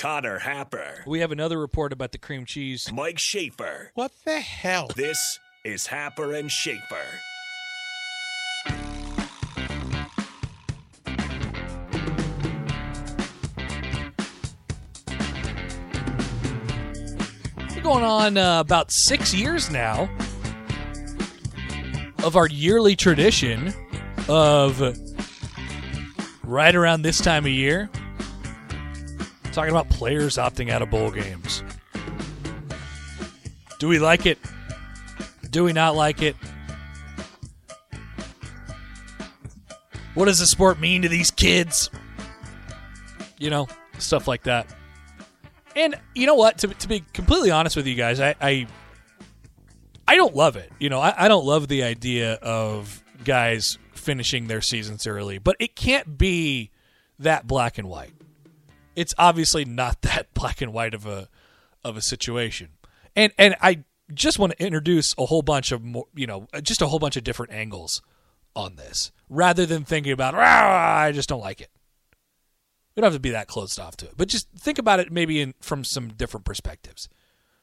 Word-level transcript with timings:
Connor 0.00 0.38
Happer, 0.38 1.04
We 1.06 1.20
have 1.20 1.30
another 1.30 1.58
report 1.58 1.92
about 1.92 2.12
the 2.12 2.16
cream 2.16 2.46
cheese. 2.46 2.90
Mike 2.90 3.18
Schaefer. 3.18 3.90
What 3.92 4.10
the 4.24 4.40
hell? 4.40 4.88
This 4.96 5.38
is 5.62 5.88
Happer 5.88 6.32
and 6.32 6.50
Schaefer. 6.50 6.96
We're 17.76 17.82
going 17.82 18.02
on 18.02 18.38
uh, 18.38 18.60
about 18.60 18.90
six 18.90 19.34
years 19.34 19.70
now 19.70 20.08
of 22.24 22.36
our 22.36 22.48
yearly 22.48 22.96
tradition 22.96 23.74
of 24.30 24.80
right 26.42 26.74
around 26.74 27.02
this 27.02 27.18
time 27.18 27.44
of 27.44 27.52
year 27.52 27.90
talking 29.52 29.70
about 29.70 29.88
players 29.88 30.36
opting 30.36 30.70
out 30.70 30.82
of 30.82 30.90
bowl 30.90 31.10
games. 31.10 31.62
Do 33.78 33.88
we 33.88 33.98
like 33.98 34.26
it? 34.26 34.38
Do 35.50 35.64
we 35.64 35.72
not 35.72 35.96
like 35.96 36.22
it? 36.22 36.36
What 40.14 40.26
does 40.26 40.38
the 40.38 40.46
sport 40.46 40.78
mean 40.80 41.02
to 41.02 41.08
these 41.08 41.30
kids? 41.30 41.90
You 43.38 43.50
know, 43.50 43.68
stuff 43.98 44.28
like 44.28 44.42
that. 44.44 44.66
And 45.74 45.98
you 46.14 46.26
know 46.26 46.34
what? 46.34 46.58
To, 46.58 46.68
to 46.68 46.88
be 46.88 47.04
completely 47.12 47.50
honest 47.50 47.76
with 47.76 47.86
you 47.86 47.94
guys, 47.94 48.20
I, 48.20 48.34
I 48.40 48.66
I 50.06 50.16
don't 50.16 50.34
love 50.34 50.56
it. 50.56 50.72
You 50.78 50.88
know, 50.88 51.00
I, 51.00 51.24
I 51.24 51.28
don't 51.28 51.46
love 51.46 51.68
the 51.68 51.84
idea 51.84 52.34
of 52.34 53.02
guys 53.24 53.78
finishing 53.94 54.48
their 54.48 54.60
seasons 54.60 55.06
early, 55.06 55.38
but 55.38 55.56
it 55.60 55.76
can't 55.76 56.18
be 56.18 56.70
that 57.20 57.46
black 57.46 57.78
and 57.78 57.88
white. 57.88 58.12
It's 58.96 59.14
obviously 59.18 59.64
not 59.64 60.02
that 60.02 60.32
black 60.34 60.60
and 60.60 60.72
white 60.72 60.94
of 60.94 61.06
a 61.06 61.28
of 61.84 61.96
a 61.96 62.02
situation. 62.02 62.70
And 63.16 63.32
and 63.38 63.56
I 63.60 63.84
just 64.12 64.38
want 64.38 64.52
to 64.52 64.64
introduce 64.64 65.14
a 65.18 65.26
whole 65.26 65.42
bunch 65.42 65.72
of 65.72 65.84
more, 65.84 66.06
you 66.14 66.26
know, 66.26 66.48
just 66.62 66.82
a 66.82 66.86
whole 66.86 66.98
bunch 66.98 67.16
of 67.16 67.24
different 67.24 67.52
angles 67.52 68.02
on 68.56 68.76
this 68.76 69.12
rather 69.28 69.64
than 69.66 69.84
thinking 69.84 70.12
about 70.12 70.34
"Rah, 70.34 70.98
I 70.98 71.12
just 71.12 71.28
don't 71.28 71.40
like 71.40 71.60
it. 71.60 71.70
We 72.94 73.00
don't 73.00 73.12
have 73.12 73.14
to 73.14 73.20
be 73.20 73.30
that 73.30 73.46
closed 73.46 73.78
off 73.78 73.96
to 73.98 74.06
it, 74.06 74.14
but 74.16 74.28
just 74.28 74.48
think 74.50 74.78
about 74.78 75.00
it 75.00 75.12
maybe 75.12 75.40
in 75.40 75.54
from 75.60 75.84
some 75.84 76.08
different 76.08 76.44
perspectives. 76.44 77.08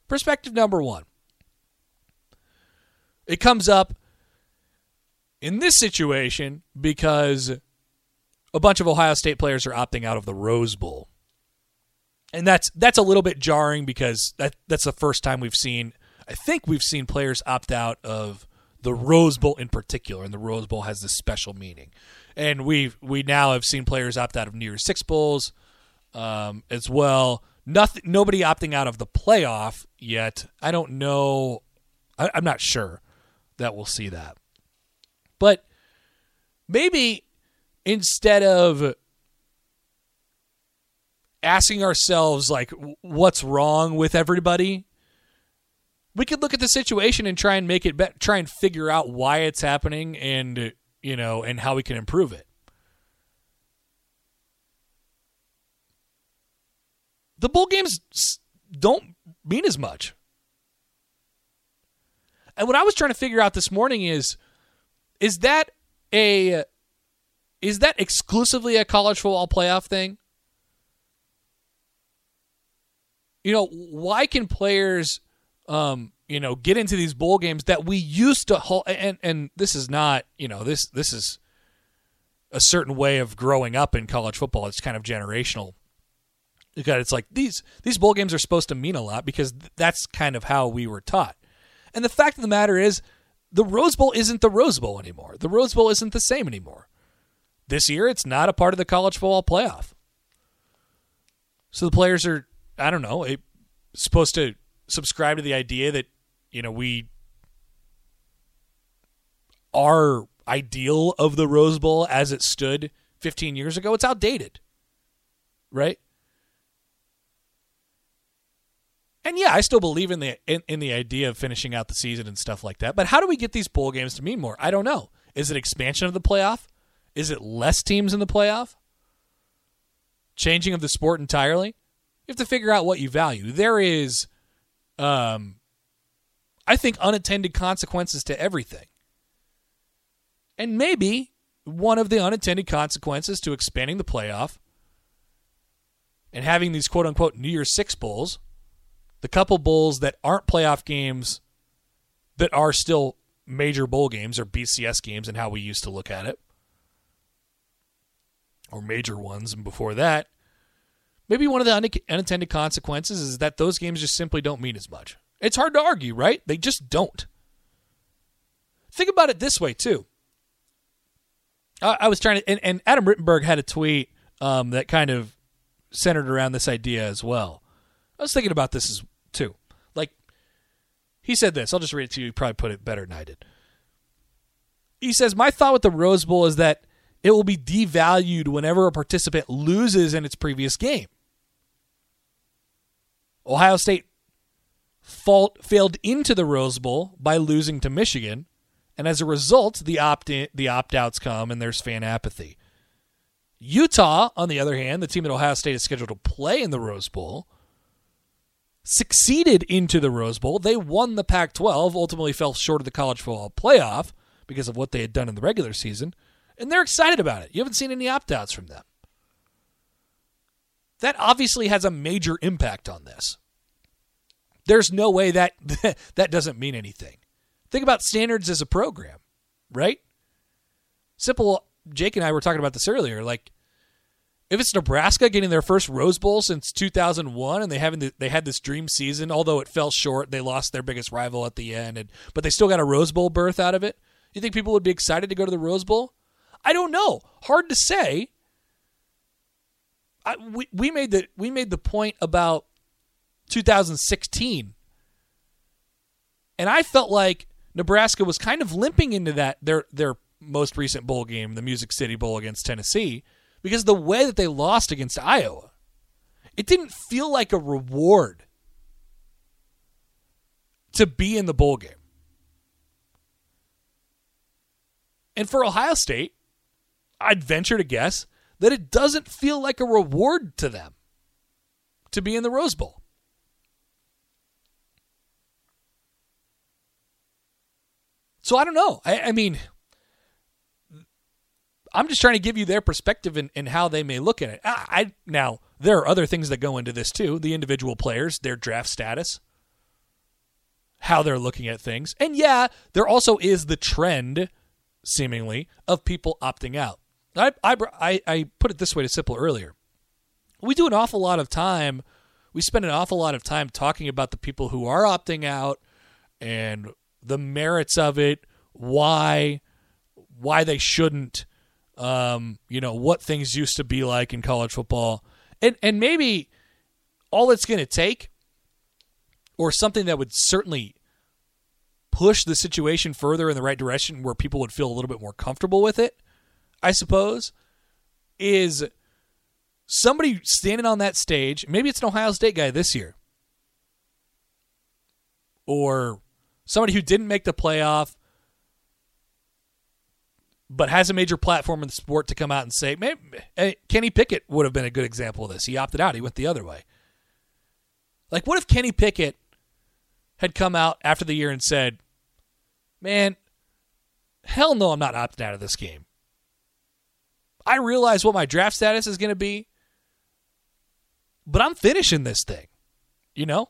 Perspective 0.07 0.53
number 0.53 0.81
1. 0.81 1.03
It 3.27 3.41
comes 3.41 3.67
up 3.67 3.93
in 5.41 5.59
this 5.59 5.77
situation 5.77 6.63
because 6.79 7.59
a 8.53 8.59
bunch 8.59 8.79
of 8.79 8.87
Ohio 8.87 9.13
State 9.13 9.37
players 9.37 9.67
are 9.67 9.71
opting 9.71 10.05
out 10.05 10.17
of 10.17 10.25
the 10.25 10.33
Rose 10.33 10.75
Bowl. 10.75 11.09
And 12.33 12.45
that's 12.45 12.69
that's 12.75 12.97
a 12.97 13.01
little 13.01 13.23
bit 13.23 13.39
jarring 13.39 13.85
because 13.85 14.33
that 14.37 14.55
that's 14.67 14.83
the 14.83 14.91
first 14.91 15.23
time 15.23 15.39
we've 15.39 15.55
seen 15.55 15.93
I 16.27 16.33
think 16.33 16.67
we've 16.67 16.83
seen 16.83 17.05
players 17.05 17.41
opt 17.45 17.71
out 17.71 17.99
of 18.03 18.47
the 18.81 18.93
Rose 18.93 19.37
Bowl 19.37 19.55
in 19.55 19.69
particular, 19.69 20.23
and 20.23 20.33
the 20.33 20.37
Rose 20.37 20.67
Bowl 20.67 20.83
has 20.83 21.01
this 21.01 21.13
special 21.13 21.53
meaning. 21.53 21.91
And 22.35 22.65
we 22.65 22.91
we 23.01 23.23
now 23.23 23.53
have 23.53 23.63
seen 23.63 23.85
players 23.85 24.17
opt 24.17 24.35
out 24.37 24.47
of 24.47 24.53
New 24.53 24.65
Year's 24.65 24.83
Six 24.83 25.03
bowls 25.03 25.53
um, 26.13 26.63
as 26.69 26.89
well. 26.89 27.43
Nothing, 27.65 28.03
nobody 28.05 28.41
opting 28.41 28.73
out 28.73 28.87
of 28.87 28.97
the 28.97 29.07
playoff 29.07 29.85
yet. 29.97 30.45
I 30.61 30.71
don't 30.71 30.91
know. 30.91 31.63
I, 32.17 32.29
I'm 32.33 32.43
not 32.43 32.61
sure 32.61 33.01
that 33.57 33.75
we'll 33.75 33.85
see 33.85 34.09
that, 34.09 34.37
but 35.39 35.65
maybe 36.67 37.23
instead 37.85 38.43
of 38.43 38.93
asking 41.43 41.83
ourselves 41.83 42.49
like 42.49 42.71
what's 43.01 43.43
wrong 43.43 43.95
with 43.95 44.15
everybody 44.15 44.85
we 46.17 46.25
could 46.25 46.41
look 46.41 46.53
at 46.53 46.59
the 46.59 46.67
situation 46.67 47.27
and 47.27 47.37
try 47.37 47.55
and 47.55 47.67
make 47.67 47.85
it 47.85 47.95
better 47.95 48.13
try 48.19 48.37
and 48.37 48.49
figure 48.49 48.89
out 48.89 49.09
why 49.09 49.39
it's 49.39 49.61
happening 49.61 50.17
and 50.17 50.73
you 51.01 51.15
know 51.15 51.43
and 51.43 51.59
how 51.59 51.75
we 51.75 51.83
can 51.83 51.95
improve 51.95 52.33
it. 52.33 52.47
The 57.37 57.49
bowl 57.49 57.67
games 57.67 57.99
don't 58.77 59.15
mean 59.45 59.63
as 59.65 59.77
much. 59.77 60.15
And 62.57 62.67
what 62.67 62.75
i 62.75 62.81
was 62.81 62.95
trying 62.95 63.11
to 63.11 63.15
figure 63.15 63.39
out 63.39 63.53
this 63.53 63.71
morning 63.71 64.01
is 64.03 64.37
is 65.19 65.37
that 65.39 65.69
a 66.11 66.63
is 67.61 67.79
that 67.79 67.99
exclusively 67.99 68.75
a 68.75 68.85
college 68.85 69.19
football 69.19 69.47
playoff 69.47 69.85
thing 69.85 70.17
you 73.47 73.53
know 73.53 73.67
why 73.67 74.25
can 74.25 74.47
players 74.47 75.21
um, 75.67 76.11
you 76.27 76.39
know, 76.39 76.55
get 76.55 76.77
into 76.77 76.95
these 76.95 77.13
bowl 77.13 77.37
games 77.37 77.65
that 77.65 77.85
we 77.85 77.97
used 77.97 78.47
to 78.49 78.55
hold. 78.55 78.83
And 78.87 79.17
and 79.23 79.49
this 79.55 79.75
is 79.75 79.89
not, 79.89 80.25
you 80.37 80.47
know, 80.47 80.63
this 80.63 80.87
this 80.87 81.13
is 81.13 81.39
a 82.51 82.59
certain 82.61 82.95
way 82.95 83.19
of 83.19 83.35
growing 83.35 83.75
up 83.75 83.95
in 83.95 84.07
college 84.07 84.37
football. 84.37 84.67
It's 84.67 84.81
kind 84.81 84.97
of 84.97 85.03
generational. 85.03 85.73
Because 86.75 87.01
it's 87.01 87.11
like 87.11 87.25
these 87.31 87.63
these 87.83 87.97
bowl 87.97 88.13
games 88.13 88.33
are 88.33 88.39
supposed 88.39 88.69
to 88.69 88.75
mean 88.75 88.95
a 88.95 89.01
lot 89.01 89.25
because 89.25 89.53
that's 89.75 90.05
kind 90.05 90.35
of 90.35 90.45
how 90.45 90.67
we 90.67 90.85
were 90.85 91.01
taught. 91.01 91.35
And 91.93 92.05
the 92.05 92.09
fact 92.09 92.37
of 92.37 92.41
the 92.41 92.47
matter 92.47 92.77
is, 92.77 93.01
the 93.51 93.63
Rose 93.63 93.95
Bowl 93.95 94.11
isn't 94.15 94.41
the 94.41 94.49
Rose 94.49 94.79
Bowl 94.79 94.99
anymore. 94.99 95.35
The 95.39 95.49
Rose 95.49 95.73
Bowl 95.73 95.89
isn't 95.89 96.13
the 96.13 96.19
same 96.19 96.47
anymore. 96.47 96.87
This 97.67 97.89
year, 97.89 98.07
it's 98.07 98.25
not 98.25 98.49
a 98.49 98.53
part 98.53 98.73
of 98.73 98.77
the 98.77 98.85
college 98.85 99.15
football 99.15 99.41
playoff. 99.41 99.93
So 101.71 101.85
the 101.85 101.91
players 101.91 102.25
are, 102.25 102.47
I 102.77 102.91
don't 102.91 103.01
know, 103.01 103.23
it, 103.23 103.41
supposed 103.93 104.35
to 104.35 104.53
subscribe 104.87 105.37
to 105.37 105.43
the 105.43 105.53
idea 105.53 105.91
that 105.91 106.05
you 106.51 106.61
know 106.61 106.71
we 106.71 107.07
our 109.73 110.27
ideal 110.47 111.13
of 111.19 111.35
the 111.35 111.47
Rose 111.47 111.79
Bowl 111.79 112.07
as 112.09 112.31
it 112.31 112.41
stood 112.41 112.89
15 113.19 113.55
years 113.55 113.77
ago. 113.77 113.93
It's 113.93 114.03
outdated 114.03 114.59
right? 115.71 115.99
And 119.23 119.37
yeah 119.37 119.53
I 119.53 119.61
still 119.61 119.79
believe 119.79 120.11
in 120.11 120.19
the 120.19 120.37
in, 120.47 120.61
in 120.67 120.79
the 120.79 120.93
idea 120.93 121.29
of 121.29 121.37
finishing 121.37 121.75
out 121.75 121.87
the 121.87 121.93
season 121.95 122.27
and 122.27 122.37
stuff 122.37 122.63
like 122.63 122.77
that 122.79 122.95
but 122.95 123.07
how 123.07 123.19
do 123.19 123.27
we 123.27 123.35
get 123.35 123.51
these 123.51 123.67
bowl 123.67 123.91
games 123.91 124.13
to 124.15 124.23
mean 124.23 124.39
more? 124.39 124.55
I 124.59 124.71
don't 124.71 124.85
know. 124.85 125.09
Is 125.35 125.51
it 125.51 125.57
expansion 125.57 126.07
of 126.07 126.13
the 126.13 126.21
playoff? 126.21 126.67
Is 127.13 127.29
it 127.29 127.41
less 127.41 127.83
teams 127.83 128.13
in 128.13 128.19
the 128.19 128.27
playoff? 128.27 128.75
Changing 130.35 130.73
of 130.73 130.81
the 130.81 130.89
sport 130.89 131.19
entirely 131.19 131.75
you 132.27 132.33
have 132.33 132.37
to 132.37 132.45
figure 132.45 132.71
out 132.71 132.85
what 132.85 132.99
you 132.99 133.09
value 133.09 133.51
there 133.51 133.79
is 133.79 134.27
um, 134.99 135.55
I 136.67 136.75
think 136.75 136.97
unintended 136.99 137.53
consequences 137.53 138.23
to 138.25 138.39
everything. 138.39 138.87
And 140.57 140.77
maybe 140.77 141.31
one 141.63 141.97
of 141.97 142.09
the 142.09 142.19
unintended 142.19 142.67
consequences 142.67 143.39
to 143.41 143.53
expanding 143.53 143.97
the 143.97 144.03
playoff 144.03 144.57
and 146.33 146.43
having 146.43 146.71
these 146.71 146.87
quote 146.87 147.05
unquote 147.05 147.35
New 147.35 147.49
Year's 147.49 147.73
Six 147.73 147.95
bowls, 147.95 148.39
the 149.21 149.27
couple 149.27 149.57
bowls 149.57 149.99
that 149.99 150.15
aren't 150.23 150.47
playoff 150.47 150.83
games 150.83 151.41
that 152.37 152.53
are 152.53 152.73
still 152.73 153.17
major 153.45 153.87
bowl 153.87 154.09
games 154.09 154.39
or 154.39 154.45
BCS 154.45 155.01
games 155.01 155.27
and 155.27 155.37
how 155.37 155.49
we 155.49 155.61
used 155.61 155.83
to 155.83 155.89
look 155.89 156.11
at 156.11 156.25
it, 156.25 156.39
or 158.71 158.81
major 158.81 159.17
ones, 159.17 159.53
and 159.53 159.63
before 159.63 159.93
that, 159.93 160.27
maybe 161.29 161.47
one 161.47 161.61
of 161.61 161.65
the 161.65 162.01
unintended 162.09 162.49
consequences 162.49 163.21
is 163.21 163.37
that 163.39 163.57
those 163.57 163.77
games 163.77 164.01
just 164.01 164.15
simply 164.15 164.41
don't 164.41 164.61
mean 164.61 164.75
as 164.75 164.89
much. 164.89 165.17
It's 165.39 165.55
hard 165.55 165.73
to 165.73 165.81
argue, 165.81 166.15
right? 166.15 166.41
They 166.45 166.57
just 166.57 166.89
don't. 166.89 167.27
Think 168.91 169.09
about 169.09 169.29
it 169.29 169.39
this 169.39 169.59
way, 169.59 169.73
too. 169.73 170.05
I, 171.81 171.97
I 172.01 172.07
was 172.07 172.19
trying 172.19 172.39
to, 172.39 172.49
and, 172.49 172.59
and, 172.63 172.81
Adam 172.87 173.05
Rittenberg 173.05 173.43
had 173.43 173.59
a 173.59 173.63
tweet 173.63 174.09
um, 174.41 174.71
that 174.71 174.87
kind 174.87 175.09
of 175.11 175.35
centered 175.91 176.27
around 176.27 176.53
this 176.53 176.67
idea 176.67 177.07
as 177.07 177.23
well. 177.23 177.61
I 178.17 178.23
was 178.23 178.33
thinking 178.33 178.51
about 178.51 178.71
this 178.71 178.89
as, 178.89 179.03
too. 179.31 179.55
Like, 179.93 180.11
he 181.21 181.35
said 181.35 181.53
this. 181.53 181.73
I'll 181.73 181.79
just 181.79 181.93
read 181.93 182.05
it 182.05 182.11
to 182.11 182.21
you. 182.21 182.27
He 182.27 182.31
probably 182.31 182.55
put 182.55 182.71
it 182.71 182.83
better 182.83 183.05
than 183.05 183.15
I 183.15 183.23
did. 183.23 183.45
He 184.99 185.13
says, 185.13 185.35
My 185.35 185.51
thought 185.51 185.73
with 185.73 185.83
the 185.83 185.91
Rose 185.91 186.25
Bowl 186.25 186.47
is 186.47 186.55
that 186.55 186.83
it 187.21 187.31
will 187.31 187.43
be 187.43 187.57
devalued 187.57 188.47
whenever 188.47 188.87
a 188.87 188.91
participant 188.91 189.49
loses 189.49 190.15
in 190.15 190.25
its 190.25 190.35
previous 190.35 190.77
game. 190.77 191.07
Ohio 193.47 193.77
State 193.77 194.05
fault, 195.01 195.63
failed 195.63 195.97
into 196.03 196.35
the 196.35 196.45
Rose 196.45 196.79
Bowl 196.79 197.15
by 197.19 197.37
losing 197.37 197.79
to 197.79 197.89
Michigan, 197.89 198.45
and 198.97 199.07
as 199.07 199.21
a 199.21 199.25
result, 199.25 199.83
the 199.85 199.99
opt 199.99 200.27
the 200.27 200.67
opt 200.67 200.93
outs 200.93 201.19
come 201.19 201.49
and 201.49 201.61
there's 201.61 201.81
fan 201.81 202.03
apathy. 202.03 202.57
Utah, 203.59 204.29
on 204.35 204.49
the 204.49 204.59
other 204.59 204.75
hand, 204.75 205.01
the 205.01 205.07
team 205.07 205.23
that 205.23 205.31
Ohio 205.31 205.53
State 205.53 205.75
is 205.75 205.83
scheduled 205.83 206.09
to 206.09 206.15
play 206.15 206.61
in 206.61 206.69
the 206.69 206.79
Rose 206.79 207.09
Bowl, 207.09 207.47
succeeded 208.83 209.63
into 209.63 209.99
the 209.99 210.11
Rose 210.11 210.39
Bowl. 210.39 210.59
They 210.59 210.77
won 210.77 211.15
the 211.15 211.23
Pac 211.23 211.53
12, 211.53 211.95
ultimately 211.95 212.33
fell 212.33 212.53
short 212.53 212.81
of 212.81 212.85
the 212.85 212.91
college 212.91 213.21
football 213.21 213.49
playoff 213.49 214.13
because 214.45 214.67
of 214.67 214.77
what 214.77 214.91
they 214.91 215.01
had 215.01 215.13
done 215.13 215.27
in 215.27 215.35
the 215.35 215.41
regular 215.41 215.73
season, 215.73 216.13
and 216.57 216.71
they're 216.71 216.81
excited 216.81 217.19
about 217.19 217.43
it. 217.43 217.49
You 217.51 217.61
haven't 217.61 217.73
seen 217.73 217.91
any 217.91 218.07
opt 218.07 218.31
outs 218.31 218.51
from 218.51 218.67
them. 218.67 218.83
That 221.01 221.15
obviously 221.19 221.67
has 221.67 221.85
a 221.85 221.91
major 221.91 222.37
impact 222.41 222.89
on 222.89 223.05
this. 223.05 223.37
There's 224.65 224.91
no 224.91 225.09
way 225.09 225.31
that 225.31 225.53
that 226.15 226.31
doesn't 226.31 226.59
mean 226.59 226.75
anything. 226.75 227.17
Think 227.71 227.83
about 227.83 228.01
standards 228.01 228.49
as 228.49 228.61
a 228.61 228.65
program, 228.65 229.19
right? 229.71 229.99
Simple. 231.17 231.65
Jake 231.93 232.17
and 232.17 232.25
I 232.25 232.31
were 232.33 232.41
talking 232.41 232.59
about 232.59 232.73
this 232.73 232.87
earlier. 232.87 233.23
Like, 233.23 233.51
if 234.49 234.59
it's 234.59 234.73
Nebraska 234.73 235.29
getting 235.29 235.49
their 235.49 235.61
first 235.61 235.87
Rose 235.89 236.19
Bowl 236.19 236.41
since 236.41 236.71
2001, 236.71 237.61
and 237.61 237.71
they 237.71 237.79
haven't 237.79 238.13
they 238.19 238.29
had 238.29 238.45
this 238.45 238.59
dream 238.59 238.87
season, 238.87 239.31
although 239.31 239.59
it 239.59 239.67
fell 239.67 239.91
short, 239.91 240.31
they 240.31 240.41
lost 240.41 240.73
their 240.73 240.83
biggest 240.83 241.11
rival 241.11 241.45
at 241.45 241.55
the 241.55 241.75
end, 241.75 241.97
and 241.97 242.09
but 242.33 242.43
they 242.43 242.49
still 242.49 242.67
got 242.67 242.79
a 242.79 242.85
Rose 242.85 243.11
Bowl 243.11 243.29
berth 243.29 243.59
out 243.59 243.75
of 243.75 243.83
it. 243.83 243.97
You 244.33 244.41
think 244.41 244.53
people 244.53 244.73
would 244.73 244.83
be 244.83 244.91
excited 244.91 245.29
to 245.29 245.35
go 245.35 245.45
to 245.45 245.51
the 245.51 245.59
Rose 245.59 245.83
Bowl? 245.83 246.13
I 246.63 246.73
don't 246.73 246.91
know. 246.91 247.21
Hard 247.43 247.69
to 247.69 247.75
say. 247.75 248.29
I, 250.27 250.35
we 250.35 250.67
we 250.73 250.91
made 250.91 251.11
the 251.11 251.25
we 251.37 251.49
made 251.49 251.69
the 251.69 251.77
point 251.77 252.17
about 252.19 252.65
2016, 253.49 254.73
and 256.59 256.69
I 256.69 256.83
felt 256.83 257.09
like 257.09 257.47
Nebraska 257.73 258.25
was 258.25 258.37
kind 258.37 258.61
of 258.61 258.73
limping 258.73 259.13
into 259.13 259.31
that 259.31 259.57
their 259.61 259.85
their 259.89 260.15
most 260.41 260.75
recent 260.75 261.07
bowl 261.07 261.23
game, 261.23 261.55
the 261.55 261.61
Music 261.61 261.93
City 261.93 262.17
Bowl 262.17 262.37
against 262.37 262.65
Tennessee, 262.65 263.23
because 263.61 263.85
the 263.85 263.93
way 263.93 264.25
that 264.25 264.35
they 264.35 264.47
lost 264.47 264.91
against 264.91 265.17
Iowa, 265.17 265.71
it 266.57 266.65
didn't 266.65 266.91
feel 267.09 267.31
like 267.31 267.53
a 267.53 267.57
reward 267.57 268.43
to 270.91 271.07
be 271.07 271.37
in 271.37 271.45
the 271.45 271.53
bowl 271.53 271.77
game. 271.77 271.91
And 275.37 275.49
for 275.49 275.63
Ohio 275.63 275.93
State, 275.93 276.33
I'd 277.21 277.45
venture 277.45 277.77
to 277.77 277.85
guess 277.85 278.25
that 278.59 278.73
it 278.73 278.91
doesn't 278.91 279.27
feel 279.27 279.61
like 279.61 279.79
a 279.79 279.85
reward 279.85 280.57
to 280.57 280.69
them 280.69 280.95
to 282.11 282.21
be 282.21 282.35
in 282.35 282.43
the 282.43 282.51
Rose 282.51 282.75
Bowl. 282.75 283.03
So 288.41 288.57
I 288.57 288.63
don't 288.63 288.73
know. 288.73 289.01
I, 289.03 289.19
I 289.19 289.31
mean, 289.33 289.59
I'm 291.93 292.07
just 292.07 292.21
trying 292.21 292.35
to 292.35 292.39
give 292.39 292.57
you 292.57 292.65
their 292.65 292.79
perspective 292.79 293.35
and, 293.35 293.49
and 293.55 293.67
how 293.67 293.87
they 293.87 294.03
may 294.03 294.19
look 294.19 294.41
at 294.41 294.49
it. 294.49 294.61
I, 294.63 294.85
I 294.89 295.11
now 295.25 295.59
there 295.79 295.97
are 295.97 296.07
other 296.07 296.25
things 296.25 296.49
that 296.49 296.61
go 296.61 296.77
into 296.77 296.93
this 296.93 297.11
too: 297.11 297.39
the 297.39 297.53
individual 297.53 297.95
players, 297.95 298.39
their 298.39 298.55
draft 298.55 298.87
status, 298.87 299.41
how 300.99 301.23
they're 301.23 301.37
looking 301.37 301.67
at 301.67 301.81
things, 301.81 302.15
and 302.19 302.37
yeah, 302.37 302.67
there 302.93 303.07
also 303.07 303.37
is 303.41 303.65
the 303.65 303.75
trend, 303.75 304.49
seemingly, 305.03 305.67
of 305.87 306.05
people 306.05 306.37
opting 306.41 306.77
out. 306.77 306.99
I 307.37 307.51
I 307.63 308.21
I 308.27 308.45
put 308.59 308.71
it 308.71 308.77
this 308.77 308.95
way 308.95 309.03
to 309.03 309.09
Simple 309.09 309.35
earlier. 309.35 309.73
We 310.61 310.73
do 310.73 310.87
an 310.87 310.93
awful 310.93 311.19
lot 311.19 311.39
of 311.39 311.49
time. 311.49 312.01
We 312.53 312.61
spend 312.61 312.85
an 312.85 312.91
awful 312.91 313.19
lot 313.19 313.35
of 313.35 313.43
time 313.43 313.69
talking 313.69 314.07
about 314.07 314.31
the 314.31 314.37
people 314.37 314.69
who 314.69 314.85
are 314.85 315.03
opting 315.03 315.43
out 315.43 315.79
and 316.41 316.89
the 317.21 317.37
merits 317.37 317.97
of 317.97 318.17
it, 318.17 318.45
why 318.73 319.61
why 320.39 320.63
they 320.63 320.77
shouldn't 320.77 321.45
um, 321.97 322.59
you 322.69 322.79
know, 322.79 322.93
what 322.93 323.21
things 323.21 323.55
used 323.55 323.75
to 323.77 323.83
be 323.83 324.03
like 324.03 324.33
in 324.33 324.41
college 324.41 324.73
football. 324.73 325.23
And 325.61 325.75
and 325.81 325.99
maybe 325.99 326.49
all 327.31 327.51
it's 327.51 327.65
going 327.65 327.79
to 327.79 327.85
take 327.85 328.29
or 329.57 329.71
something 329.71 330.05
that 330.05 330.17
would 330.17 330.29
certainly 330.31 330.95
push 332.11 332.43
the 332.43 332.55
situation 332.55 333.13
further 333.13 333.49
in 333.49 333.55
the 333.55 333.61
right 333.61 333.77
direction 333.77 334.23
where 334.23 334.35
people 334.35 334.59
would 334.59 334.71
feel 334.71 334.87
a 334.87 334.93
little 334.93 335.09
bit 335.09 335.19
more 335.19 335.33
comfortable 335.33 335.81
with 335.81 335.99
it, 335.99 336.21
I 336.81 336.91
suppose, 336.91 337.51
is 338.39 338.85
somebody 339.87 340.39
standing 340.43 340.85
on 340.85 340.99
that 340.99 341.15
stage. 341.15 341.65
Maybe 341.67 341.89
it's 341.89 342.01
an 342.01 342.07
Ohio 342.07 342.31
State 342.31 342.55
guy 342.55 342.71
this 342.71 342.93
year. 342.93 343.15
Or 345.65 346.21
somebody 346.65 346.93
who 346.93 347.01
didn't 347.01 347.27
make 347.27 347.43
the 347.43 347.53
playoff 347.53 348.15
but 350.69 350.89
has 350.89 351.09
a 351.09 351.13
major 351.13 351.37
platform 351.37 351.81
in 351.81 351.87
the 351.87 351.93
sport 351.93 352.27
to 352.27 352.35
come 352.35 352.51
out 352.51 352.63
and 352.63 352.73
say, 352.73 352.95
maybe, 352.95 353.19
eh, 353.55 353.73
Kenny 353.87 354.09
Pickett 354.09 354.43
would 354.49 354.65
have 354.65 354.73
been 354.73 354.85
a 354.85 354.89
good 354.89 355.05
example 355.05 355.45
of 355.45 355.51
this. 355.51 355.65
He 355.65 355.77
opted 355.77 356.01
out, 356.01 356.15
he 356.15 356.21
went 356.21 356.35
the 356.35 356.47
other 356.47 356.63
way. 356.63 356.83
Like, 358.31 358.45
what 358.45 358.57
if 358.57 358.67
Kenny 358.67 358.91
Pickett 358.91 359.37
had 360.37 360.53
come 360.53 360.75
out 360.75 360.97
after 361.03 361.23
the 361.23 361.35
year 361.35 361.49
and 361.49 361.63
said, 361.63 361.99
man, 363.01 363.37
hell 364.43 364.75
no, 364.75 364.91
I'm 364.91 364.99
not 364.99 365.15
opting 365.15 365.41
out 365.41 365.53
of 365.53 365.61
this 365.61 365.77
game. 365.77 366.05
I 367.67 367.77
realize 367.77 368.23
what 368.23 368.33
my 368.33 368.45
draft 368.45 368.75
status 368.75 369.07
is 369.07 369.17
going 369.17 369.29
to 369.29 369.35
be, 369.35 369.67
but 371.45 371.61
I'm 371.61 371.75
finishing 371.75 372.23
this 372.23 372.43
thing, 372.43 372.67
you 373.35 373.45
know? 373.45 373.69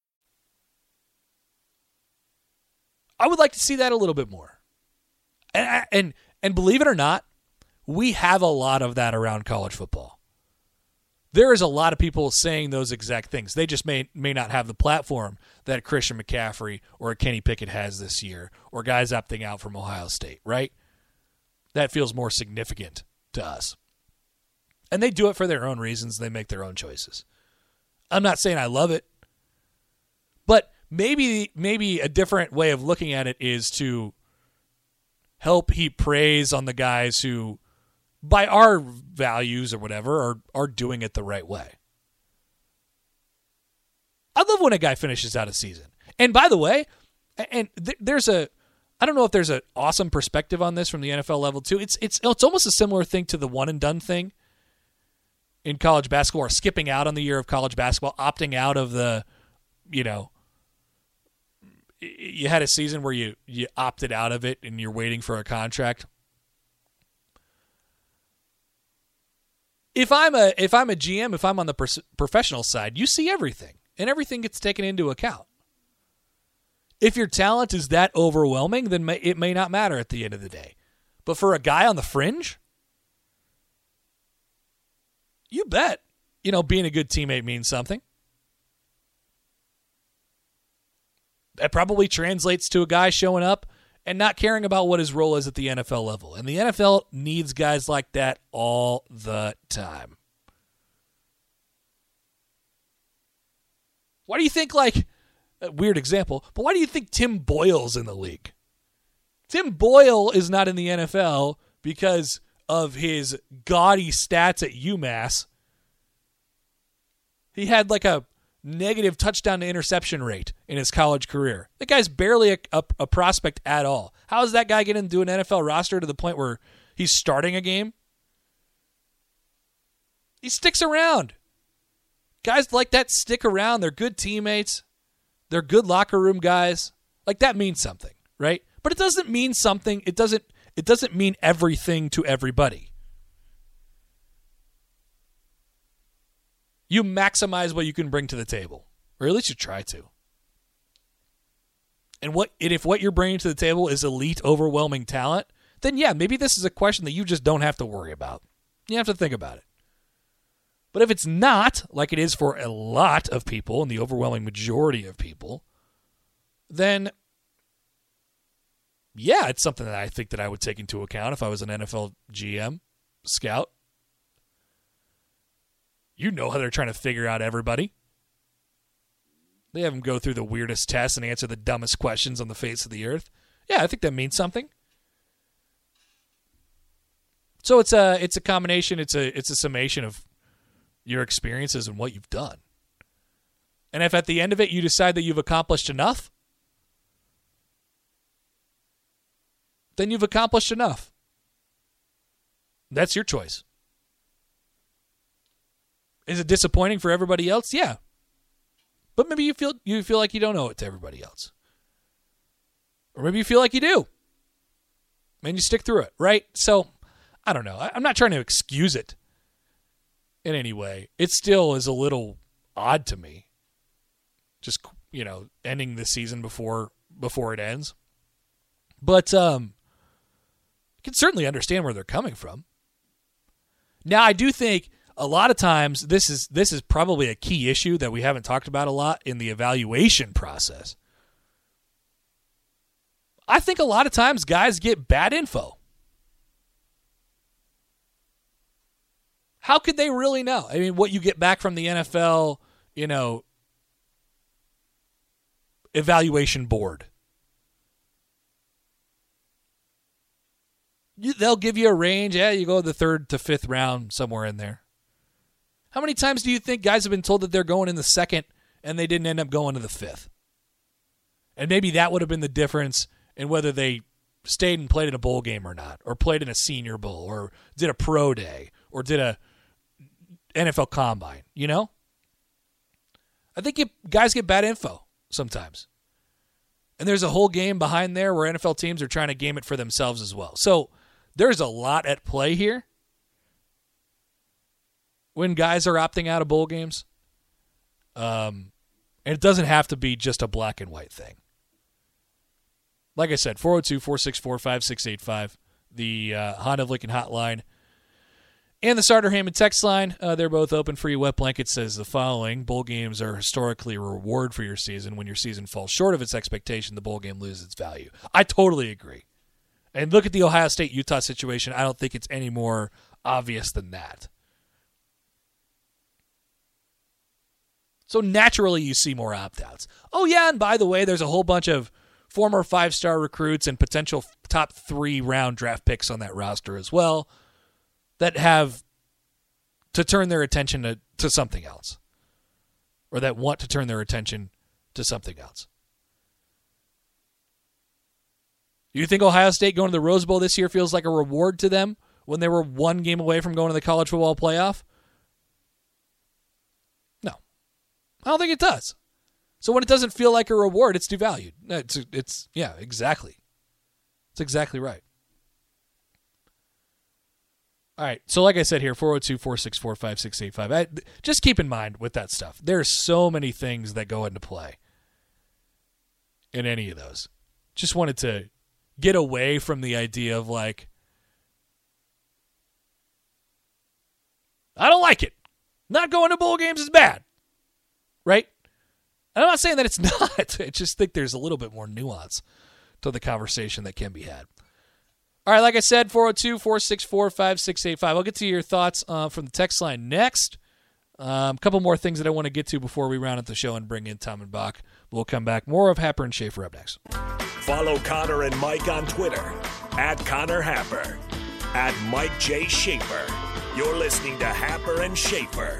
I 3.21 3.27
would 3.27 3.37
like 3.37 3.51
to 3.51 3.59
see 3.59 3.75
that 3.75 3.91
a 3.91 3.97
little 3.97 4.15
bit 4.15 4.31
more. 4.31 4.59
And 5.53 5.85
and 5.91 6.13
and 6.41 6.55
believe 6.55 6.81
it 6.81 6.87
or 6.87 6.95
not, 6.95 7.23
we 7.85 8.13
have 8.13 8.41
a 8.41 8.47
lot 8.47 8.81
of 8.81 8.95
that 8.95 9.13
around 9.13 9.45
college 9.45 9.75
football. 9.75 10.19
There 11.31 11.53
is 11.53 11.61
a 11.61 11.67
lot 11.67 11.93
of 11.93 11.99
people 11.99 12.31
saying 12.31 12.71
those 12.71 12.91
exact 12.91 13.29
things. 13.29 13.53
They 13.53 13.67
just 13.67 13.85
may 13.85 14.09
may 14.15 14.33
not 14.33 14.49
have 14.49 14.65
the 14.65 14.73
platform 14.73 15.37
that 15.65 15.83
Christian 15.83 16.17
McCaffrey 16.17 16.81
or 16.97 17.13
Kenny 17.13 17.41
Pickett 17.41 17.69
has 17.69 17.99
this 17.99 18.23
year, 18.23 18.49
or 18.71 18.81
guys 18.81 19.11
opting 19.11 19.43
out 19.43 19.61
from 19.61 19.77
Ohio 19.77 20.07
State, 20.07 20.39
right? 20.43 20.73
That 21.73 21.91
feels 21.91 22.15
more 22.15 22.31
significant 22.31 23.03
to 23.33 23.45
us. 23.45 23.75
And 24.91 25.01
they 25.01 25.11
do 25.11 25.29
it 25.29 25.35
for 25.35 25.45
their 25.45 25.65
own 25.65 25.77
reasons. 25.77 26.17
They 26.17 26.27
make 26.27 26.47
their 26.47 26.63
own 26.63 26.73
choices. 26.73 27.23
I'm 28.09 28.23
not 28.23 28.39
saying 28.39 28.57
I 28.57 28.65
love 28.65 28.89
it, 28.89 29.05
but 30.47 30.71
maybe 30.91 31.51
maybe 31.55 32.01
a 32.01 32.09
different 32.09 32.51
way 32.51 32.71
of 32.71 32.83
looking 32.83 33.13
at 33.13 33.25
it 33.25 33.37
is 33.39 33.71
to 33.71 34.13
help 35.39 35.71
heap 35.71 35.97
praise 35.97 36.53
on 36.53 36.65
the 36.65 36.73
guys 36.73 37.19
who 37.19 37.57
by 38.21 38.45
our 38.45 38.79
values 38.79 39.73
or 39.73 39.79
whatever 39.79 40.21
are 40.21 40.41
are 40.53 40.67
doing 40.67 41.01
it 41.01 41.13
the 41.13 41.23
right 41.23 41.47
way. 41.47 41.77
I 44.35 44.43
love 44.47 44.61
when 44.61 44.73
a 44.73 44.77
guy 44.77 44.95
finishes 44.95 45.35
out 45.35 45.47
a 45.47 45.53
season. 45.53 45.87
And 46.19 46.31
by 46.31 46.47
the 46.47 46.57
way, 46.57 46.85
and 47.51 47.69
th- 47.83 47.97
there's 47.99 48.27
a 48.27 48.49
I 48.99 49.07
don't 49.07 49.15
know 49.15 49.25
if 49.25 49.31
there's 49.31 49.49
an 49.49 49.61
awesome 49.75 50.11
perspective 50.11 50.61
on 50.61 50.75
this 50.75 50.89
from 50.89 51.01
the 51.01 51.09
NFL 51.09 51.39
level 51.39 51.61
too. 51.61 51.79
It's 51.79 51.97
it's 52.01 52.19
it's 52.23 52.43
almost 52.43 52.67
a 52.67 52.71
similar 52.71 53.03
thing 53.03 53.25
to 53.25 53.37
the 53.37 53.47
one 53.47 53.69
and 53.69 53.79
done 53.79 53.99
thing 53.99 54.31
in 55.63 55.77
college 55.77 56.09
basketball 56.09 56.45
or 56.45 56.49
skipping 56.49 56.89
out 56.89 57.07
on 57.07 57.15
the 57.15 57.23
year 57.23 57.39
of 57.39 57.47
college 57.47 57.75
basketball, 57.75 58.13
opting 58.19 58.53
out 58.53 58.77
of 58.77 58.91
the 58.91 59.25
you 59.89 60.03
know 60.03 60.29
you 62.01 62.49
had 62.49 62.61
a 62.61 62.67
season 62.67 63.03
where 63.03 63.13
you 63.13 63.35
you 63.45 63.67
opted 63.77 64.11
out 64.11 64.31
of 64.31 64.43
it 64.43 64.57
and 64.63 64.81
you're 64.81 64.91
waiting 64.91 65.21
for 65.21 65.37
a 65.37 65.43
contract. 65.43 66.05
If 69.93 70.11
I'm 70.11 70.33
a 70.35 70.53
if 70.57 70.73
I'm 70.73 70.89
a 70.89 70.95
GM, 70.95 71.33
if 71.33 71.45
I'm 71.45 71.59
on 71.59 71.67
the 71.67 72.01
professional 72.17 72.63
side, 72.63 72.97
you 72.97 73.05
see 73.05 73.29
everything 73.29 73.77
and 73.97 74.09
everything 74.09 74.41
gets 74.41 74.59
taken 74.59 74.83
into 74.83 75.11
account. 75.11 75.45
If 76.99 77.17
your 77.17 77.27
talent 77.27 77.73
is 77.73 77.87
that 77.87 78.11
overwhelming, 78.15 78.89
then 78.89 79.05
may, 79.05 79.17
it 79.17 79.37
may 79.37 79.53
not 79.53 79.71
matter 79.71 79.97
at 79.97 80.09
the 80.09 80.23
end 80.23 80.33
of 80.33 80.41
the 80.41 80.49
day. 80.49 80.75
But 81.25 81.37
for 81.37 81.53
a 81.53 81.59
guy 81.59 81.87
on 81.87 81.95
the 81.95 82.03
fringe, 82.03 82.59
you 85.49 85.65
bet, 85.65 86.01
you 86.43 86.51
know, 86.51 86.63
being 86.63 86.85
a 86.85 86.91
good 86.91 87.09
teammate 87.09 87.43
means 87.43 87.67
something. 87.67 88.01
That 91.61 91.71
probably 91.71 92.07
translates 92.07 92.67
to 92.69 92.81
a 92.81 92.87
guy 92.87 93.11
showing 93.11 93.43
up 93.43 93.67
and 94.03 94.17
not 94.17 94.35
caring 94.35 94.65
about 94.65 94.87
what 94.87 94.99
his 94.99 95.13
role 95.13 95.35
is 95.35 95.45
at 95.45 95.53
the 95.53 95.67
NFL 95.67 96.03
level. 96.03 96.33
And 96.33 96.49
the 96.49 96.57
NFL 96.57 97.03
needs 97.11 97.53
guys 97.53 97.87
like 97.87 98.11
that 98.13 98.39
all 98.51 99.05
the 99.11 99.55
time. 99.69 100.17
Why 104.25 104.39
do 104.39 104.43
you 104.43 104.49
think, 104.49 104.73
like, 104.73 105.05
a 105.61 105.71
weird 105.71 105.99
example, 105.99 106.43
but 106.55 106.65
why 106.65 106.73
do 106.73 106.79
you 106.79 106.87
think 106.87 107.11
Tim 107.11 107.37
Boyle's 107.37 107.95
in 107.95 108.07
the 108.07 108.15
league? 108.15 108.53
Tim 109.47 109.69
Boyle 109.69 110.31
is 110.31 110.49
not 110.49 110.67
in 110.67 110.75
the 110.75 110.87
NFL 110.87 111.57
because 111.83 112.41
of 112.67 112.95
his 112.95 113.37
gaudy 113.65 114.09
stats 114.09 114.63
at 114.63 114.71
UMass, 114.71 115.45
he 117.53 117.67
had 117.67 117.91
like 117.91 118.05
a 118.05 118.25
negative 118.63 119.17
touchdown 119.17 119.59
to 119.61 119.67
interception 119.67 120.23
rate 120.23 120.53
in 120.67 120.77
his 120.77 120.91
college 120.91 121.27
career. 121.27 121.69
That 121.79 121.87
guy's 121.87 122.07
barely 122.07 122.51
a, 122.51 122.57
a, 122.71 122.83
a 122.99 123.07
prospect 123.07 123.59
at 123.65 123.85
all. 123.85 124.13
How 124.27 124.41
does 124.41 124.51
that 124.51 124.67
guy 124.67 124.83
get 124.83 124.95
into 124.95 125.21
an 125.21 125.27
NFL 125.27 125.65
roster 125.65 125.99
to 125.99 126.07
the 126.07 126.13
point 126.13 126.37
where 126.37 126.59
he's 126.95 127.15
starting 127.15 127.55
a 127.55 127.61
game? 127.61 127.93
He 130.41 130.49
sticks 130.49 130.81
around. 130.81 131.33
Guys 132.43 132.73
like 132.73 132.91
that 132.91 133.11
stick 133.11 133.45
around. 133.45 133.81
They're 133.81 133.91
good 133.91 134.17
teammates. 134.17 134.83
They're 135.49 135.61
good 135.61 135.85
locker 135.85 136.19
room 136.19 136.39
guys. 136.39 136.91
Like 137.27 137.39
that 137.39 137.55
means 137.55 137.81
something, 137.81 138.13
right? 138.39 138.63
But 138.81 138.93
it 138.93 138.97
doesn't 138.97 139.29
mean 139.29 139.53
something. 139.53 140.01
It 140.05 140.15
doesn't 140.15 140.43
it 140.75 140.85
doesn't 140.85 141.15
mean 141.15 141.35
everything 141.41 142.09
to 142.11 142.25
everybody. 142.25 142.90
You 146.91 147.05
maximize 147.05 147.71
what 147.71 147.85
you 147.85 147.93
can 147.93 148.09
bring 148.09 148.27
to 148.27 148.35
the 148.35 148.43
table, 148.43 148.85
or 149.17 149.25
at 149.25 149.33
least 149.33 149.47
you 149.47 149.55
try 149.55 149.81
to. 149.81 150.09
And 152.21 152.33
what 152.33 152.51
and 152.59 152.73
if 152.73 152.83
what 152.83 152.99
you're 152.99 153.13
bringing 153.13 153.37
to 153.39 153.47
the 153.47 153.55
table 153.55 153.87
is 153.87 154.03
elite, 154.03 154.41
overwhelming 154.43 155.05
talent, 155.05 155.47
then 155.83 155.97
yeah, 155.97 156.11
maybe 156.11 156.35
this 156.35 156.57
is 156.57 156.65
a 156.65 156.69
question 156.69 157.05
that 157.05 157.13
you 157.13 157.23
just 157.23 157.45
don't 157.45 157.61
have 157.61 157.77
to 157.77 157.85
worry 157.85 158.11
about. 158.11 158.43
You 158.89 158.97
have 158.97 159.05
to 159.05 159.13
think 159.13 159.33
about 159.33 159.55
it. 159.55 159.63
But 160.91 161.01
if 161.01 161.09
it's 161.09 161.25
not, 161.25 161.85
like 161.91 162.11
it 162.11 162.19
is 162.19 162.35
for 162.35 162.57
a 162.57 162.67
lot 162.67 163.29
of 163.29 163.45
people 163.45 163.81
and 163.81 163.89
the 163.89 163.99
overwhelming 163.99 164.43
majority 164.43 165.05
of 165.05 165.15
people, 165.15 165.63
then 166.69 167.09
yeah, 169.15 169.47
it's 169.47 169.63
something 169.63 169.85
that 169.85 169.95
I 169.95 170.09
think 170.09 170.31
that 170.31 170.41
I 170.41 170.49
would 170.49 170.59
take 170.59 170.77
into 170.77 171.03
account 171.03 171.31
if 171.31 171.41
I 171.41 171.47
was 171.47 171.61
an 171.61 171.69
NFL 171.69 172.15
GM 172.33 172.81
scout. 173.25 173.69
You 176.21 176.29
know 176.29 176.51
how 176.51 176.59
they're 176.59 176.69
trying 176.69 176.85
to 176.85 176.93
figure 176.93 177.25
out 177.25 177.41
everybody. 177.41 177.93
They 179.73 179.81
have 179.81 179.91
them 179.91 180.01
go 180.01 180.19
through 180.19 180.35
the 180.35 180.43
weirdest 180.43 180.87
tests 180.87 181.17
and 181.17 181.25
answer 181.25 181.47
the 181.47 181.55
dumbest 181.55 181.97
questions 181.97 182.39
on 182.39 182.47
the 182.47 182.53
face 182.53 182.85
of 182.85 182.91
the 182.91 183.07
earth. 183.07 183.31
Yeah, 183.67 183.81
I 183.81 183.87
think 183.87 184.03
that 184.03 184.13
means 184.13 184.35
something. 184.35 184.69
So 187.63 187.79
it's 187.79 187.91
a 187.91 188.23
it's 188.23 188.37
a 188.37 188.41
combination. 188.41 188.99
It's 188.99 189.15
a 189.15 189.35
it's 189.35 189.49
a 189.49 189.55
summation 189.55 190.03
of 190.03 190.23
your 191.03 191.23
experiences 191.23 191.87
and 191.87 191.97
what 191.97 192.13
you've 192.13 192.29
done. 192.29 192.57
And 193.91 194.03
if 194.03 194.13
at 194.13 194.27
the 194.27 194.41
end 194.41 194.53
of 194.53 194.61
it 194.61 194.69
you 194.69 194.79
decide 194.79 195.15
that 195.15 195.23
you've 195.23 195.39
accomplished 195.39 195.89
enough, 195.89 196.29
then 199.95 200.11
you've 200.11 200.21
accomplished 200.21 200.71
enough. 200.71 201.11
That's 202.91 203.15
your 203.15 203.25
choice. 203.25 203.63
Is 206.27 206.39
it 206.39 206.47
disappointing 206.47 206.99
for 206.99 207.11
everybody 207.11 207.49
else? 207.49 207.73
Yeah. 207.73 207.97
But 209.15 209.27
maybe 209.27 209.43
you 209.43 209.53
feel 209.53 209.73
you 209.83 210.01
feel 210.03 210.17
like 210.17 210.33
you 210.33 210.39
don't 210.39 210.57
owe 210.57 210.69
it 210.69 210.77
to 210.77 210.85
everybody 210.85 211.21
else. 211.23 211.51
Or 213.13 213.23
maybe 213.23 213.39
you 213.39 213.43
feel 213.43 213.59
like 213.59 213.73
you 213.73 213.81
do. 213.81 214.07
And 215.43 215.57
you 215.57 215.61
stick 215.61 215.81
through 215.81 216.01
it, 216.01 216.13
right? 216.19 216.45
So, 216.53 216.87
I 217.43 217.51
don't 217.51 217.65
know. 217.65 217.89
I'm 217.93 218.03
not 218.03 218.15
trying 218.15 218.31
to 218.31 218.39
excuse 218.39 218.95
it 218.95 219.15
in 220.45 220.55
any 220.55 220.71
way. 220.71 221.09
It 221.17 221.31
still 221.31 221.75
is 221.75 221.87
a 221.87 221.91
little 221.91 222.37
odd 222.77 223.05
to 223.07 223.17
me. 223.17 223.47
Just, 224.61 224.85
you 225.11 225.25
know, 225.25 225.47
ending 225.65 225.95
the 225.95 226.05
season 226.05 226.41
before 226.41 226.91
before 227.19 227.53
it 227.53 227.59
ends. 227.59 227.93
But 229.01 229.33
um 229.33 229.73
I 230.99 231.01
can 231.03 231.13
certainly 231.15 231.47
understand 231.47 231.83
where 231.83 231.93
they're 231.93 232.03
coming 232.03 232.35
from. 232.35 232.65
Now, 234.05 234.23
I 234.23 234.33
do 234.33 234.51
think 234.51 234.89
a 235.17 235.27
lot 235.27 235.51
of 235.51 235.57
times 235.57 236.07
this 236.07 236.29
is 236.29 236.47
this 236.47 236.71
is 236.71 236.81
probably 236.81 237.29
a 237.29 237.35
key 237.35 237.69
issue 237.69 237.97
that 237.97 238.11
we 238.11 238.21
haven't 238.21 238.43
talked 238.43 238.67
about 238.67 238.87
a 238.87 238.91
lot 238.91 239.21
in 239.25 239.37
the 239.37 239.49
evaluation 239.49 240.33
process. 240.33 240.95
I 243.47 243.59
think 243.59 243.79
a 243.79 243.83
lot 243.83 244.05
of 244.05 244.11
times 244.11 244.45
guys 244.45 244.79
get 244.79 245.07
bad 245.07 245.33
info. 245.33 245.77
How 249.59 249.77
could 249.77 249.97
they 249.97 250.09
really 250.09 250.41
know? 250.41 250.67
I 250.69 250.79
mean, 250.79 250.95
what 250.95 251.11
you 251.11 251.19
get 251.19 251.39
back 251.39 251.61
from 251.61 251.75
the 251.75 251.85
NFL, 251.85 252.57
you 252.95 253.07
know, 253.07 253.43
evaluation 255.93 256.65
board. 256.65 257.05
They'll 261.17 261.55
give 261.55 261.77
you 261.77 261.89
a 261.89 261.93
range. 261.93 262.35
Yeah, 262.35 262.49
you 262.49 262.65
go 262.65 262.81
the 262.81 262.93
third 262.93 263.29
to 263.29 263.37
fifth 263.37 263.67
round, 263.67 264.11
somewhere 264.11 264.45
in 264.45 264.57
there. 264.57 264.81
How 265.91 266.01
many 266.01 266.13
times 266.13 266.43
do 266.43 266.51
you 266.51 266.59
think 266.59 266.81
guys 266.81 267.03
have 267.03 267.11
been 267.11 267.21
told 267.21 267.41
that 267.41 267.51
they're 267.51 267.63
going 267.63 267.89
in 267.89 267.95
the 267.95 268.03
second 268.03 268.45
and 268.83 268.97
they 268.97 269.07
didn't 269.07 269.27
end 269.27 269.39
up 269.39 269.49
going 269.49 269.75
to 269.75 269.81
the 269.81 269.89
fifth? 269.89 270.29
And 271.55 271.69
maybe 271.69 271.91
that 271.91 272.11
would 272.11 272.21
have 272.21 272.29
been 272.29 272.39
the 272.39 272.47
difference 272.47 273.07
in 273.35 273.49
whether 273.49 273.71
they 273.71 274.01
stayed 274.43 274.79
and 274.79 274.89
played 274.89 275.09
in 275.09 275.13
a 275.13 275.19
bowl 275.19 275.41
game 275.41 275.67
or 275.67 275.75
not, 275.75 276.01
or 276.05 276.15
played 276.15 276.41
in 276.41 276.49
a 276.49 276.55
senior 276.55 276.97
bowl, 276.97 277.25
or 277.25 277.51
did 277.77 277.89
a 277.89 277.93
pro 277.93 278.33
day, 278.33 278.71
or 278.89 279.03
did 279.03 279.19
a 279.19 279.37
NFL 280.55 280.89
combine, 280.89 281.43
you 281.53 281.67
know? 281.67 281.89
I 283.55 283.61
think 283.61 283.77
you, 283.77 283.89
guys 284.09 284.33
get 284.33 284.47
bad 284.47 284.63
info 284.63 285.03
sometimes. 285.29 285.87
And 286.97 287.07
there's 287.07 287.23
a 287.23 287.29
whole 287.29 287.49
game 287.49 287.79
behind 287.79 288.15
there 288.15 288.33
where 288.33 288.51
NFL 288.51 288.77
teams 288.77 289.01
are 289.01 289.07
trying 289.07 289.27
to 289.27 289.33
game 289.33 289.57
it 289.57 289.65
for 289.65 289.75
themselves 289.75 290.21
as 290.21 290.33
well. 290.33 290.53
So 290.55 290.89
there's 291.35 291.59
a 291.59 291.67
lot 291.67 292.05
at 292.05 292.23
play 292.23 292.55
here 292.55 292.85
when 295.33 295.53
guys 295.53 295.87
are 295.87 295.93
opting 295.93 296.27
out 296.27 296.41
of 296.41 296.47
bowl 296.47 296.67
games. 296.67 297.05
Um, 298.15 298.71
and 299.25 299.33
it 299.33 299.41
doesn't 299.41 299.65
have 299.65 299.87
to 299.89 299.97
be 299.97 300.15
just 300.15 300.41
a 300.41 300.47
black 300.47 300.81
and 300.81 300.91
white 300.91 301.11
thing. 301.11 301.35
Like 303.15 303.29
I 303.29 303.35
said, 303.35 303.59
402 303.59 303.99
464 303.99 304.59
5685, 304.59 305.57
the 305.93 306.35
uh, 306.35 306.53
Honda 306.53 306.85
Lincoln 306.85 307.09
hotline. 307.09 307.61
And 308.83 308.97
the 308.97 309.03
Starter 309.03 309.29
Hammond 309.29 309.55
text 309.55 309.83
line, 309.83 310.15
uh, 310.19 310.33
they're 310.33 310.49
both 310.49 310.73
open 310.73 310.95
for 310.95 311.07
you. 311.07 311.19
Wet 311.19 311.35
Blanket 311.35 311.67
says 311.67 311.97
the 311.97 312.05
following 312.05 312.63
Bowl 312.63 312.83
games 312.83 313.21
are 313.21 313.35
historically 313.35 313.93
a 313.93 313.99
reward 313.99 314.55
for 314.55 314.63
your 314.63 314.75
season. 314.75 315.15
When 315.15 315.27
your 315.27 315.35
season 315.35 315.67
falls 315.67 315.91
short 315.91 316.15
of 316.15 316.21
its 316.21 316.33
expectation, 316.33 316.95
the 316.95 317.01
bowl 317.01 317.19
game 317.19 317.37
loses 317.37 317.65
its 317.65 317.75
value. 317.75 318.09
I 318.33 318.43
totally 318.43 318.89
agree. 318.89 319.25
And 319.93 320.11
look 320.11 320.25
at 320.25 320.31
the 320.31 320.41
Ohio 320.41 320.67
State 320.67 320.91
Utah 320.91 321.19
situation. 321.19 321.73
I 321.73 321.83
don't 321.83 321.99
think 321.99 322.15
it's 322.15 322.27
any 322.31 322.49
more 322.49 322.91
obvious 323.23 323.71
than 323.71 323.91
that. 323.91 324.29
So 328.11 328.19
naturally, 328.19 328.81
you 328.81 328.93
see 328.93 329.13
more 329.13 329.33
opt 329.33 329.61
outs. 329.61 329.87
Oh, 330.11 330.25
yeah, 330.25 330.49
and 330.49 330.59
by 330.59 330.75
the 330.75 330.85
way, 330.85 331.05
there's 331.05 331.21
a 331.21 331.27
whole 331.27 331.45
bunch 331.45 331.69
of 331.69 331.89
former 332.27 332.61
five 332.61 332.93
star 332.93 333.17
recruits 333.17 333.67
and 333.67 333.79
potential 333.79 334.25
top 334.49 334.73
three 334.73 335.21
round 335.21 335.55
draft 335.55 335.85
picks 335.85 336.11
on 336.11 336.19
that 336.19 336.35
roster 336.35 336.75
as 336.75 336.91
well 336.91 337.29
that 338.17 338.35
have 338.35 338.83
to 339.93 340.03
turn 340.03 340.27
their 340.27 340.41
attention 340.41 340.83
to, 340.83 340.99
to 341.19 341.29
something 341.29 341.63
else 341.63 341.99
or 343.11 343.21
that 343.21 343.37
want 343.37 343.61
to 343.61 343.67
turn 343.69 343.87
their 343.87 344.01
attention 344.01 344.49
to 344.93 345.05
something 345.05 345.39
else. 345.39 345.67
Do 348.93 348.99
you 348.99 349.07
think 349.07 349.23
Ohio 349.23 349.51
State 349.51 349.77
going 349.77 349.87
to 349.87 349.93
the 349.93 350.01
Rose 350.01 350.25
Bowl 350.25 350.39
this 350.39 350.57
year 350.57 350.67
feels 350.67 350.93
like 350.93 351.05
a 351.05 351.09
reward 351.09 351.59
to 351.59 351.69
them 351.69 351.95
when 352.25 352.41
they 352.41 352.49
were 352.49 352.61
one 352.61 352.97
game 352.97 353.21
away 353.21 353.39
from 353.39 353.53
going 353.53 353.69
to 353.69 353.73
the 353.73 353.79
college 353.79 354.09
football 354.09 354.35
playoff? 354.35 354.83
No. 357.23 357.35
I 358.23 358.29
don't 358.29 358.39
think 358.39 358.53
it 358.53 358.59
does. 358.59 358.95
So 359.59 359.71
when 359.71 359.83
it 359.83 359.89
doesn't 359.89 360.13
feel 360.13 360.31
like 360.31 360.49
a 360.49 360.55
reward, 360.55 360.95
it's 360.95 361.07
devalued. 361.07 361.53
It's, 361.67 361.99
it's 362.11 362.49
yeah, 362.53 362.73
exactly. 362.79 363.37
It's 364.31 364.41
exactly 364.41 364.79
right. 364.79 365.01
All 367.97 368.05
right. 368.05 368.21
So, 368.25 368.41
like 368.41 368.57
I 368.57 368.63
said 368.63 368.81
here, 368.81 368.95
402 368.95 369.37
464 369.37 369.95
5685. 369.95 371.03
Just 371.21 371.43
keep 371.43 371.59
in 371.59 371.69
mind 371.69 371.97
with 371.97 372.13
that 372.13 372.31
stuff, 372.31 372.59
there's 372.63 372.89
so 372.89 373.29
many 373.29 373.51
things 373.51 373.93
that 373.93 374.07
go 374.07 374.25
into 374.25 374.39
play 374.39 374.77
in 376.51 376.65
any 376.65 376.89
of 376.89 376.97
those. 376.97 377.27
Just 377.75 377.95
wanted 377.95 378.17
to 378.17 378.49
get 378.99 379.15
away 379.15 379.59
from 379.59 379.81
the 379.81 379.95
idea 379.95 380.37
of 380.37 380.47
like, 380.47 380.87
I 384.75 384.89
don't 384.89 385.01
like 385.01 385.21
it. 385.21 385.33
Not 385.89 386.09
going 386.09 386.31
to 386.31 386.37
bowl 386.37 386.57
games 386.57 386.79
is 386.79 386.89
bad. 386.89 387.23
Right? 388.25 388.47
And 389.35 389.43
I'm 389.43 389.49
not 389.49 389.59
saying 389.59 389.77
that 389.77 389.85
it's 389.85 389.99
not. 390.21 390.59
I 390.59 390.69
just 390.69 390.97
think 390.97 391.13
there's 391.13 391.33
a 391.33 391.39
little 391.39 391.57
bit 391.57 391.73
more 391.73 391.87
nuance 391.87 392.41
to 393.01 393.11
the 393.11 393.19
conversation 393.19 393.83
that 393.85 393.95
can 393.95 394.11
be 394.11 394.23
had. 394.23 394.45
All 395.47 395.53
right, 395.53 395.61
like 395.61 395.75
I 395.75 395.79
said, 395.79 396.11
402 396.11 396.59
464 396.59 397.29
5685. 397.31 398.15
I'll 398.15 398.23
get 398.23 398.35
to 398.35 398.45
your 398.45 398.61
thoughts 398.61 399.03
uh, 399.07 399.27
from 399.29 399.45
the 399.45 399.51
text 399.51 399.81
line 399.81 400.07
next. 400.07 400.57
A 401.17 401.27
um, 401.27 401.57
couple 401.57 401.79
more 401.79 401.97
things 401.97 402.19
that 402.19 402.27
I 402.27 402.31
want 402.31 402.45
to 402.45 402.51
get 402.51 402.67
to 402.67 402.79
before 402.79 403.07
we 403.07 403.17
round 403.17 403.39
out 403.39 403.45
the 403.45 403.55
show 403.55 403.75
and 403.75 403.87
bring 403.87 404.07
in 404.07 404.17
Tom 404.17 404.41
and 404.41 404.51
Bach. 404.51 404.81
We'll 405.09 405.25
come 405.25 405.45
back. 405.45 405.67
More 405.67 405.89
of 405.89 405.97
Happer 405.97 406.23
and 406.23 406.33
Schaefer 406.33 406.63
up 406.63 406.73
next. 406.73 406.99
Follow 407.61 407.97
Connor 407.99 408.43
and 408.43 408.57
Mike 408.59 408.87
on 408.87 409.05
Twitter 409.07 409.53
at 409.93 410.23
Connor 410.25 410.61
Happer. 410.61 411.19
at 411.73 411.95
Mike 412.09 412.37
J. 412.39 412.67
Schaefer. 412.67 413.25
You're 413.75 413.95
listening 413.95 414.37
to 414.39 414.45
Happer 414.45 415.01
and 415.01 415.17
Schaefer 415.17 415.79